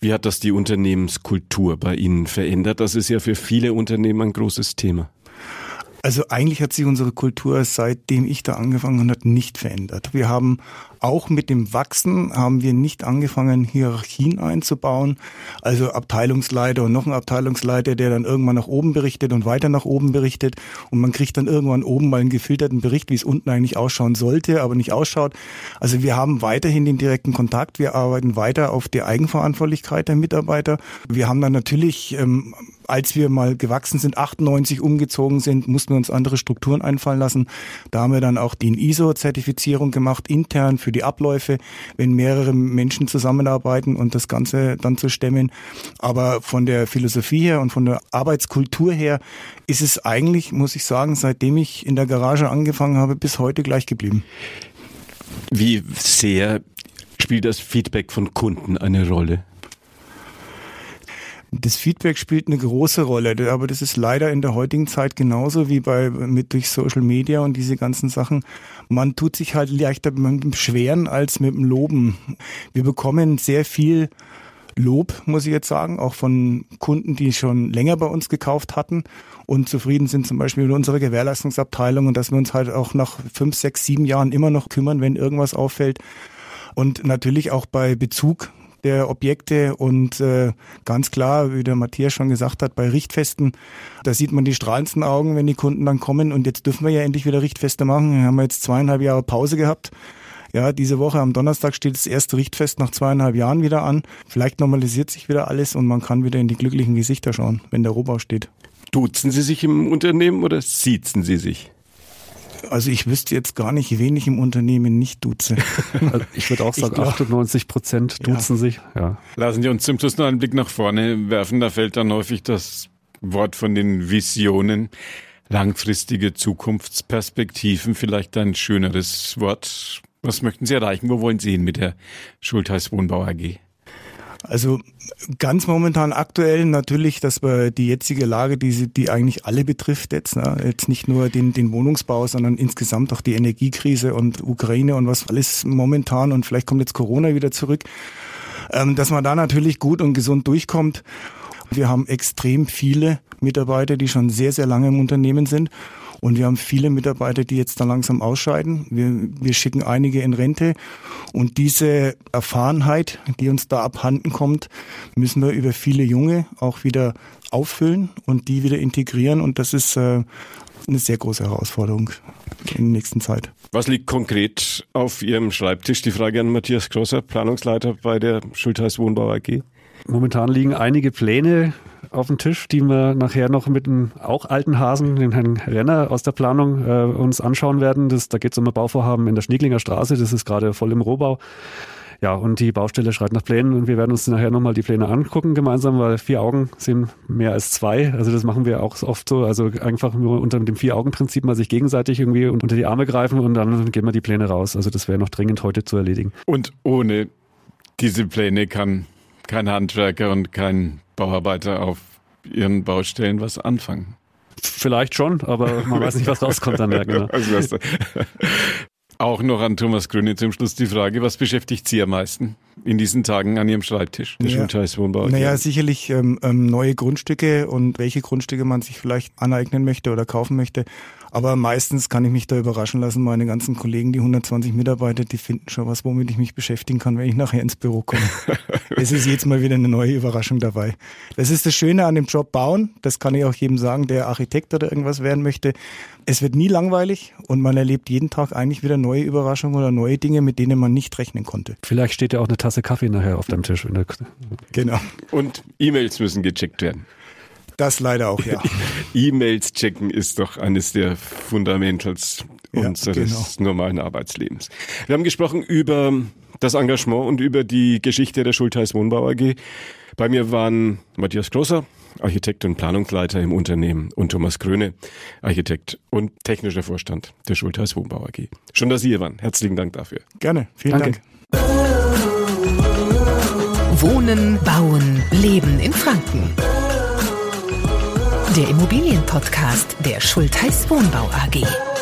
Wie 0.00 0.12
hat 0.12 0.26
das 0.26 0.40
die 0.40 0.52
Unternehmenskultur 0.52 1.76
bei 1.76 1.94
Ihnen 1.94 2.26
verändert? 2.26 2.80
Das 2.80 2.94
ist 2.94 3.08
ja 3.08 3.20
für 3.20 3.34
viele 3.34 3.72
Unternehmen 3.72 4.20
ein 4.22 4.32
großes 4.32 4.76
Thema. 4.76 5.10
Also 6.04 6.28
eigentlich 6.28 6.60
hat 6.60 6.74
sich 6.74 6.84
unsere 6.84 7.12
Kultur, 7.12 7.64
seitdem 7.64 8.26
ich 8.26 8.42
da 8.42 8.56
angefangen 8.56 9.08
habe, 9.10 9.26
nicht 9.26 9.56
verändert. 9.56 10.10
Wir 10.12 10.28
haben 10.28 10.58
auch 11.00 11.30
mit 11.30 11.48
dem 11.48 11.72
Wachsen 11.72 12.34
haben 12.34 12.60
wir 12.60 12.74
nicht 12.74 13.04
angefangen, 13.04 13.64
Hierarchien 13.64 14.38
einzubauen. 14.38 15.16
Also 15.62 15.92
Abteilungsleiter 15.92 16.82
und 16.82 16.92
noch 16.92 17.06
ein 17.06 17.14
Abteilungsleiter, 17.14 17.94
der 17.94 18.10
dann 18.10 18.24
irgendwann 18.24 18.56
nach 18.56 18.66
oben 18.66 18.92
berichtet 18.92 19.32
und 19.32 19.46
weiter 19.46 19.70
nach 19.70 19.86
oben 19.86 20.12
berichtet. 20.12 20.56
Und 20.90 21.00
man 21.00 21.12
kriegt 21.12 21.38
dann 21.38 21.46
irgendwann 21.46 21.82
oben 21.82 22.10
mal 22.10 22.20
einen 22.20 22.28
gefilterten 22.28 22.82
Bericht, 22.82 23.08
wie 23.08 23.14
es 23.14 23.24
unten 23.24 23.48
eigentlich 23.48 23.78
ausschauen 23.78 24.14
sollte, 24.14 24.60
aber 24.62 24.74
nicht 24.74 24.92
ausschaut. 24.92 25.32
Also 25.80 26.02
wir 26.02 26.16
haben 26.16 26.42
weiterhin 26.42 26.84
den 26.84 26.98
direkten 26.98 27.32
Kontakt. 27.32 27.78
Wir 27.78 27.94
arbeiten 27.94 28.36
weiter 28.36 28.74
auf 28.74 28.88
die 28.88 29.02
Eigenverantwortlichkeit 29.02 30.08
der 30.08 30.16
Mitarbeiter. 30.16 30.76
Wir 31.08 31.28
haben 31.28 31.40
dann 31.40 31.52
natürlich 31.52 32.14
ähm, 32.18 32.54
als 32.88 33.14
wir 33.14 33.28
mal 33.28 33.56
gewachsen 33.56 33.98
sind, 33.98 34.18
98 34.18 34.80
umgezogen 34.80 35.40
sind, 35.40 35.68
mussten 35.68 35.90
wir 35.90 35.96
uns 35.96 36.10
andere 36.10 36.36
Strukturen 36.36 36.82
einfallen 36.82 37.18
lassen. 37.18 37.48
Da 37.90 38.00
haben 38.00 38.12
wir 38.12 38.20
dann 38.20 38.38
auch 38.38 38.54
die 38.54 38.74
ISO-Zertifizierung 38.90 39.90
gemacht, 39.90 40.28
intern 40.28 40.78
für 40.78 40.92
die 40.92 41.04
Abläufe, 41.04 41.58
wenn 41.96 42.12
mehrere 42.12 42.52
Menschen 42.52 43.08
zusammenarbeiten 43.08 43.96
und 43.96 44.14
das 44.14 44.28
Ganze 44.28 44.76
dann 44.76 44.96
zu 44.96 45.08
stemmen. 45.08 45.50
Aber 45.98 46.42
von 46.42 46.66
der 46.66 46.86
Philosophie 46.86 47.40
her 47.40 47.60
und 47.60 47.70
von 47.70 47.84
der 47.84 48.00
Arbeitskultur 48.10 48.92
her 48.92 49.20
ist 49.66 49.80
es 49.80 50.04
eigentlich, 50.04 50.52
muss 50.52 50.76
ich 50.76 50.84
sagen, 50.84 51.14
seitdem 51.14 51.56
ich 51.56 51.86
in 51.86 51.96
der 51.96 52.06
Garage 52.06 52.48
angefangen 52.48 52.96
habe, 52.96 53.16
bis 53.16 53.38
heute 53.38 53.62
gleich 53.62 53.86
geblieben. 53.86 54.24
Wie 55.50 55.82
sehr 55.96 56.60
spielt 57.18 57.44
das 57.44 57.58
Feedback 57.58 58.12
von 58.12 58.34
Kunden 58.34 58.76
eine 58.76 59.08
Rolle? 59.08 59.44
Das 61.60 61.76
Feedback 61.76 62.18
spielt 62.18 62.48
eine 62.48 62.58
große 62.58 63.02
Rolle, 63.02 63.52
aber 63.52 63.68
das 63.68 63.80
ist 63.80 63.96
leider 63.96 64.32
in 64.32 64.42
der 64.42 64.54
heutigen 64.54 64.88
Zeit 64.88 65.14
genauso 65.14 65.68
wie 65.68 65.78
bei 65.78 66.10
mit 66.10 66.52
durch 66.52 66.68
Social 66.68 67.02
Media 67.02 67.40
und 67.40 67.56
diese 67.56 67.76
ganzen 67.76 68.08
Sachen. 68.08 68.44
Man 68.88 69.14
tut 69.14 69.36
sich 69.36 69.54
halt 69.54 69.70
leichter 69.70 70.10
mit 70.10 70.42
dem 70.42 70.50
Beschweren 70.50 71.06
als 71.06 71.38
mit 71.38 71.54
dem 71.54 71.64
Loben. 71.64 72.16
Wir 72.72 72.82
bekommen 72.82 73.38
sehr 73.38 73.64
viel 73.64 74.08
Lob, 74.76 75.22
muss 75.26 75.46
ich 75.46 75.52
jetzt 75.52 75.68
sagen, 75.68 76.00
auch 76.00 76.14
von 76.14 76.64
Kunden, 76.80 77.14
die 77.14 77.32
schon 77.32 77.72
länger 77.72 77.96
bei 77.96 78.06
uns 78.06 78.28
gekauft 78.28 78.74
hatten 78.74 79.04
und 79.46 79.68
zufrieden 79.68 80.08
sind, 80.08 80.26
zum 80.26 80.38
Beispiel 80.38 80.64
mit 80.64 80.74
unserer 80.74 80.98
Gewährleistungsabteilung 80.98 82.08
und 82.08 82.16
dass 82.16 82.32
wir 82.32 82.38
uns 82.38 82.52
halt 82.52 82.70
auch 82.70 82.94
nach 82.94 83.20
fünf, 83.32 83.54
sechs, 83.54 83.84
sieben 83.84 84.06
Jahren 84.06 84.32
immer 84.32 84.50
noch 84.50 84.68
kümmern, 84.68 85.00
wenn 85.00 85.14
irgendwas 85.14 85.54
auffällt. 85.54 86.00
Und 86.74 87.04
natürlich 87.04 87.52
auch 87.52 87.66
bei 87.66 87.94
Bezug 87.94 88.50
der 88.84 89.10
Objekte 89.10 89.74
und 89.76 90.20
äh, 90.20 90.52
ganz 90.84 91.10
klar, 91.10 91.54
wie 91.54 91.64
der 91.64 91.74
Matthias 91.74 92.12
schon 92.12 92.28
gesagt 92.28 92.62
hat, 92.62 92.74
bei 92.74 92.88
Richtfesten, 92.88 93.52
da 94.04 94.14
sieht 94.14 94.30
man 94.30 94.44
die 94.44 94.54
strahlendsten 94.54 95.02
Augen, 95.02 95.34
wenn 95.36 95.46
die 95.46 95.54
Kunden 95.54 95.86
dann 95.86 96.00
kommen 96.00 96.32
und 96.32 96.46
jetzt 96.46 96.66
dürfen 96.66 96.86
wir 96.86 96.92
ja 96.92 97.02
endlich 97.02 97.26
wieder 97.26 97.42
Richtfeste 97.42 97.84
machen. 97.84 98.12
Wir 98.12 98.26
haben 98.26 98.40
jetzt 98.40 98.62
zweieinhalb 98.62 99.00
Jahre 99.00 99.22
Pause 99.22 99.56
gehabt. 99.56 99.90
Ja, 100.52 100.72
diese 100.72 101.00
Woche 101.00 101.18
am 101.18 101.32
Donnerstag 101.32 101.74
steht 101.74 101.96
das 101.96 102.06
erste 102.06 102.36
Richtfest 102.36 102.78
nach 102.78 102.92
zweieinhalb 102.92 103.34
Jahren 103.34 103.62
wieder 103.62 103.82
an. 103.82 104.02
Vielleicht 104.28 104.60
normalisiert 104.60 105.10
sich 105.10 105.28
wieder 105.28 105.48
alles 105.48 105.74
und 105.74 105.86
man 105.86 106.00
kann 106.00 106.22
wieder 106.22 106.38
in 106.38 106.46
die 106.46 106.54
glücklichen 106.54 106.94
Gesichter 106.94 107.32
schauen, 107.32 107.60
wenn 107.70 107.82
der 107.82 107.90
Rohbau 107.90 108.20
steht. 108.20 108.48
Duzen 108.92 109.32
Sie 109.32 109.42
sich 109.42 109.64
im 109.64 109.90
Unternehmen 109.90 110.44
oder 110.44 110.62
siezen 110.62 111.24
Sie 111.24 111.38
sich? 111.38 111.73
Also 112.70 112.90
ich 112.90 113.06
wüsste 113.06 113.34
jetzt 113.34 113.54
gar 113.54 113.72
nicht, 113.72 113.98
wen 113.98 114.16
ich 114.16 114.26
im 114.26 114.38
Unternehmen 114.38 114.98
nicht 114.98 115.24
duze. 115.24 115.56
Also 116.12 116.26
ich 116.34 116.50
würde 116.50 116.64
auch 116.64 116.74
sagen, 116.74 116.94
glaub, 116.94 117.08
98 117.08 117.68
Prozent 117.68 118.26
duzen 118.26 118.56
ja. 118.56 118.60
sich. 118.60 118.80
Ja. 118.94 119.18
Lassen 119.36 119.62
Sie 119.62 119.68
uns 119.68 119.84
zum 119.84 119.98
Schluss 119.98 120.16
noch 120.16 120.26
einen 120.26 120.38
Blick 120.38 120.54
nach 120.54 120.68
vorne 120.68 121.30
werfen. 121.30 121.60
Da 121.60 121.70
fällt 121.70 121.96
dann 121.96 122.12
häufig 122.12 122.42
das 122.42 122.88
Wort 123.20 123.56
von 123.56 123.74
den 123.74 124.10
Visionen. 124.10 124.90
Langfristige 125.48 126.34
Zukunftsperspektiven, 126.34 127.94
vielleicht 127.94 128.36
ein 128.36 128.54
schöneres 128.54 129.38
Wort. 129.38 130.02
Was 130.22 130.42
möchten 130.42 130.66
Sie 130.66 130.74
erreichen? 130.74 131.10
Wo 131.10 131.20
wollen 131.20 131.38
Sie 131.38 131.52
hin 131.52 131.64
mit 131.64 131.76
der 131.76 131.94
Schultheiß 132.40 132.92
Wohnbau 132.92 133.24
AG? 133.24 133.58
Also 134.46 134.78
ganz 135.38 135.66
momentan 135.66 136.12
aktuell 136.12 136.66
natürlich, 136.66 137.18
dass 137.18 137.42
wir 137.42 137.70
die 137.70 137.88
jetzige 137.88 138.26
Lage, 138.26 138.58
die, 138.58 138.88
die 138.88 139.08
eigentlich 139.08 139.46
alle 139.46 139.64
betrifft 139.64 140.12
jetzt, 140.12 140.36
ne? 140.36 140.58
jetzt 140.62 140.88
nicht 140.88 141.08
nur 141.08 141.30
den, 141.30 141.54
den 141.54 141.72
Wohnungsbau, 141.72 142.26
sondern 142.26 142.56
insgesamt 142.56 143.12
auch 143.14 143.22
die 143.22 143.34
Energiekrise 143.34 144.12
und 144.12 144.42
Ukraine 144.42 144.96
und 144.96 145.06
was 145.06 145.28
alles 145.28 145.64
momentan 145.64 146.30
und 146.30 146.44
vielleicht 146.44 146.66
kommt 146.66 146.82
jetzt 146.82 146.92
Corona 146.92 147.34
wieder 147.34 147.50
zurück, 147.50 147.84
ähm, 148.70 148.96
dass 148.96 149.10
man 149.10 149.24
da 149.24 149.34
natürlich 149.34 149.78
gut 149.78 150.02
und 150.02 150.12
gesund 150.12 150.46
durchkommt. 150.46 151.04
Wir 151.70 151.88
haben 151.88 152.06
extrem 152.06 152.66
viele 152.66 153.20
Mitarbeiter, 153.40 153.96
die 153.96 154.08
schon 154.08 154.28
sehr, 154.28 154.52
sehr 154.52 154.66
lange 154.66 154.88
im 154.88 155.00
Unternehmen 155.00 155.46
sind 155.46 155.70
und 156.24 156.38
wir 156.38 156.46
haben 156.46 156.56
viele 156.56 156.88
Mitarbeiter, 156.88 157.44
die 157.44 157.58
jetzt 157.58 157.80
da 157.80 157.84
langsam 157.84 158.22
ausscheiden. 158.22 158.86
Wir, 158.88 159.28
wir 159.44 159.52
schicken 159.52 159.82
einige 159.82 160.22
in 160.22 160.32
Rente. 160.32 160.72
Und 161.34 161.58
diese 161.58 162.16
Erfahrenheit, 162.32 163.18
die 163.40 163.50
uns 163.50 163.68
da 163.68 163.82
abhanden 163.82 164.32
kommt, 164.32 164.70
müssen 165.16 165.42
wir 165.42 165.50
über 165.50 165.74
viele 165.74 166.02
Junge 166.02 166.46
auch 166.60 166.82
wieder 166.82 167.12
auffüllen 167.50 168.08
und 168.24 168.48
die 168.48 168.62
wieder 168.62 168.78
integrieren. 168.78 169.42
Und 169.42 169.58
das 169.58 169.74
ist 169.74 169.98
äh, 169.98 170.24
eine 170.88 170.98
sehr 170.98 171.18
große 171.18 171.44
Herausforderung 171.44 172.08
in 172.70 172.84
der 172.86 172.92
nächsten 172.92 173.20
Zeit. 173.20 173.52
Was 173.72 173.86
liegt 173.86 174.06
konkret 174.06 174.86
auf 174.94 175.20
Ihrem 175.20 175.50
Schreibtisch? 175.50 176.00
Die 176.00 176.10
Frage 176.10 176.40
an 176.40 176.48
Matthias 176.48 176.88
Grosser, 176.88 177.20
Planungsleiter 177.20 177.98
bei 178.02 178.18
der 178.18 178.40
Schultheiß 178.54 178.98
Wohnbau 178.98 179.30
AG. 179.30 179.60
Momentan 180.08 180.48
liegen 180.48 180.72
einige 180.72 181.10
Pläne 181.10 181.74
auf 182.14 182.28
dem 182.28 182.38
Tisch, 182.38 182.68
die 182.68 182.82
wir 182.82 183.14
nachher 183.14 183.48
noch 183.50 183.68
mit 183.68 183.86
einem 183.86 184.12
auch 184.20 184.46
alten 184.46 184.78
Hasen, 184.78 185.16
dem 185.16 185.32
Herrn 185.32 185.56
Renner 185.66 186.10
aus 186.10 186.22
der 186.22 186.32
Planung, 186.32 186.86
äh, 186.86 187.04
uns 187.04 187.40
anschauen 187.40 187.80
werden. 187.80 188.08
Das, 188.08 188.28
da 188.28 188.38
geht 188.38 188.52
es 188.52 188.58
um 188.58 188.66
ein 188.66 188.72
Bauvorhaben 188.72 189.26
in 189.28 189.34
der 189.34 189.42
Schnieglinger 189.42 189.80
Straße. 189.80 190.16
Das 190.16 190.32
ist 190.32 190.44
gerade 190.44 190.74
voll 190.74 190.92
im 190.92 191.00
Rohbau. 191.00 191.38
Ja, 192.20 192.34
und 192.34 192.60
die 192.60 192.72
Baustelle 192.72 193.12
schreit 193.12 193.32
nach 193.32 193.44
Plänen 193.44 193.74
und 193.74 193.86
wir 193.86 193.98
werden 193.98 194.12
uns 194.12 194.26
nachher 194.28 194.50
nochmal 194.50 194.72
die 194.72 194.82
Pläne 194.82 195.08
angucken 195.08 195.54
gemeinsam, 195.54 195.98
weil 195.98 196.16
vier 196.16 196.40
Augen 196.40 196.70
sind 196.78 197.08
mehr 197.28 197.52
als 197.52 197.70
zwei. 197.70 198.12
Also 198.12 198.32
das 198.32 198.44
machen 198.44 198.64
wir 198.64 198.82
auch 198.82 199.02
oft 199.02 199.28
so. 199.28 199.44
Also 199.44 199.70
einfach 199.82 200.14
nur 200.14 200.40
unter 200.40 200.58
dem 200.60 200.76
Vier-Augen-Prinzip 200.76 201.44
mal 201.44 201.54
sich 201.54 201.68
gegenseitig 201.68 202.20
irgendwie 202.20 202.46
unter 202.46 202.74
die 202.74 202.86
Arme 202.86 203.04
greifen 203.04 203.40
und 203.40 203.54
dann 203.54 203.90
gehen 203.90 204.04
wir 204.04 204.12
die 204.12 204.22
Pläne 204.22 204.46
raus. 204.46 204.74
Also 204.74 204.88
das 204.88 205.06
wäre 205.06 205.18
noch 205.18 205.28
dringend 205.28 205.62
heute 205.62 205.84
zu 205.84 205.96
erledigen. 205.96 206.32
Und 206.46 206.72
ohne 206.82 207.28
diese 208.00 208.26
Pläne 208.26 208.68
kann 208.68 209.06
kein 209.46 209.68
Handwerker 209.68 210.30
und 210.30 210.52
kein 210.52 211.00
Bauarbeiter 211.16 211.82
auf 211.82 211.98
ihren 212.44 212.84
Baustellen 212.84 213.40
was 213.40 213.58
anfangen. 213.58 214.16
Vielleicht 214.62 215.14
schon, 215.14 215.40
aber 215.42 215.84
man 215.84 216.00
weiß 216.00 216.16
nicht, 216.16 216.26
was 216.26 216.42
rauskommt 216.42 216.80
dann. 216.80 216.92
Ja, 216.92 217.04
genau. 217.04 217.28
Auch 219.18 219.42
noch 219.42 219.60
an 219.60 219.76
Thomas 219.76 220.08
Grüne 220.08 220.34
zum 220.36 220.52
Schluss 220.52 220.74
die 220.74 220.86
Frage, 220.86 221.22
was 221.22 221.36
beschäftigt 221.36 221.88
Sie 221.88 222.02
am 222.02 222.10
meisten? 222.10 222.56
in 222.84 222.98
diesen 222.98 223.22
Tagen 223.22 223.58
an 223.58 223.68
Ihrem 223.68 223.82
Schreibtisch, 223.82 224.36
der 224.40 224.50
ja. 224.50 224.56
Schultheiß 224.56 224.98
Wohnbau? 224.98 225.28
Naja, 225.28 225.56
sicherlich 225.56 226.10
ähm, 226.10 226.38
ähm, 226.42 226.66
neue 226.66 226.94
Grundstücke 226.94 227.68
und 227.68 227.98
welche 227.98 228.20
Grundstücke 228.20 228.64
man 228.64 228.82
sich 228.82 228.98
vielleicht 228.98 229.32
aneignen 229.36 229.84
möchte 229.84 230.10
oder 230.10 230.24
kaufen 230.24 230.56
möchte. 230.56 230.84
Aber 231.34 231.56
meistens 231.56 232.08
kann 232.08 232.24
ich 232.24 232.30
mich 232.30 232.46
da 232.46 232.56
überraschen 232.56 233.00
lassen. 233.00 233.20
Meine 233.20 233.44
ganzen 233.44 233.74
Kollegen, 233.74 234.12
die 234.12 234.20
120 234.20 234.72
Mitarbeiter, 234.72 235.24
die 235.24 235.36
finden 235.36 235.68
schon 235.68 235.88
was, 235.88 236.04
womit 236.04 236.30
ich 236.30 236.38
mich 236.38 236.54
beschäftigen 236.54 237.00
kann, 237.00 237.18
wenn 237.18 237.28
ich 237.28 237.34
nachher 237.34 237.60
ins 237.60 237.74
Büro 237.74 238.02
komme. 238.02 238.22
es 238.96 239.10
ist 239.10 239.26
jetzt 239.26 239.44
mal 239.44 239.60
wieder 239.60 239.74
eine 239.74 239.88
neue 239.88 240.14
Überraschung 240.14 240.60
dabei. 240.60 240.94
Das 241.36 241.50
ist 241.50 241.66
das 241.66 241.74
Schöne 241.74 242.06
an 242.06 242.14
dem 242.14 242.26
Job 242.26 242.52
bauen. 242.52 242.94
Das 243.02 243.18
kann 243.18 243.34
ich 243.34 243.44
auch 243.44 243.54
jedem 243.54 243.78
sagen, 243.78 244.06
der 244.06 244.28
Architekt 244.28 244.74
oder 244.74 244.92
irgendwas 244.92 245.24
werden 245.24 245.42
möchte. 245.42 245.72
Es 246.24 246.40
wird 246.40 246.54
nie 246.54 246.68
langweilig 246.68 247.34
und 247.48 247.60
man 247.60 247.76
erlebt 247.76 248.10
jeden 248.10 248.30
Tag 248.30 248.54
eigentlich 248.54 248.84
wieder 248.84 248.96
neue 248.96 249.24
Überraschungen 249.24 249.76
oder 249.76 249.90
neue 249.90 250.18
Dinge, 250.18 250.40
mit 250.40 250.60
denen 250.60 250.78
man 250.78 250.94
nicht 250.94 251.18
rechnen 251.18 251.42
konnte. 251.42 251.74
Vielleicht 251.82 252.14
steht 252.14 252.32
ja 252.32 252.38
auch 252.38 252.48
eine 252.48 252.58
Tasse 252.58 252.80
Kaffee 252.80 253.08
nachher 253.08 253.38
auf 253.38 253.48
deinem 253.48 253.64
Tisch. 253.64 253.88
Genau. 254.70 255.00
Und 255.32 255.64
E-Mails 255.80 256.20
müssen 256.20 256.44
gecheckt 256.44 256.80
werden. 256.80 257.06
Das 257.76 258.00
leider 258.00 258.30
auch, 258.30 258.44
ja. 258.44 258.62
E-Mails 259.14 259.72
checken 259.72 260.10
ist 260.10 260.38
doch 260.38 260.58
eines 260.58 260.92
der 260.92 261.16
Fundamentals 261.16 262.44
ja, 262.72 262.88
unseres 262.88 263.56
genau. 263.56 263.70
normalen 263.70 263.98
Arbeitslebens. 263.98 264.68
Wir 265.06 265.14
haben 265.14 265.24
gesprochen 265.24 265.62
über 265.62 266.12
das 266.60 266.74
Engagement 266.74 267.26
und 267.26 267.40
über 267.40 267.64
die 267.64 268.00
Geschichte 268.00 268.44
der 268.44 268.52
Schultheiß 268.52 268.94
Wohnbau 268.94 269.28
AG. 269.28 269.54
Bei 270.16 270.28
mir 270.28 270.52
waren 270.52 271.00
Matthias 271.16 271.50
Grosser, 271.50 271.84
Architekt 272.20 272.64
und 272.64 272.76
Planungsleiter 272.76 273.40
im 273.40 273.52
Unternehmen 273.52 274.10
und 274.14 274.30
Thomas 274.30 274.58
Gröne, 274.58 274.94
Architekt 275.42 275.98
und 276.10 276.32
technischer 276.44 276.84
Vorstand 276.84 277.34
der 277.48 277.56
Schultheiß 277.56 277.96
Wohnbau 277.96 278.24
AG. 278.24 278.48
Schon, 278.72 278.88
dass 278.88 279.00
Sie 279.00 279.08
hier 279.08 279.20
waren. 279.20 279.38
Herzlichen 279.40 279.76
Dank 279.76 279.94
dafür. 279.94 280.20
Gerne. 280.38 280.68
Vielen 280.76 280.98
Danke. 280.98 281.20
Dank. 281.50 281.64
Wohnen, 284.00 284.58
Bauen, 284.64 285.22
Leben 285.30 285.80
in 285.80 285.92
Franken. 285.92 286.50
Der 288.56 288.68
Immobilienpodcast 288.68 289.96
der 290.04 290.20
Schultheiß 290.20 290.88
Wohnbau 290.88 291.28
AG. 291.32 291.93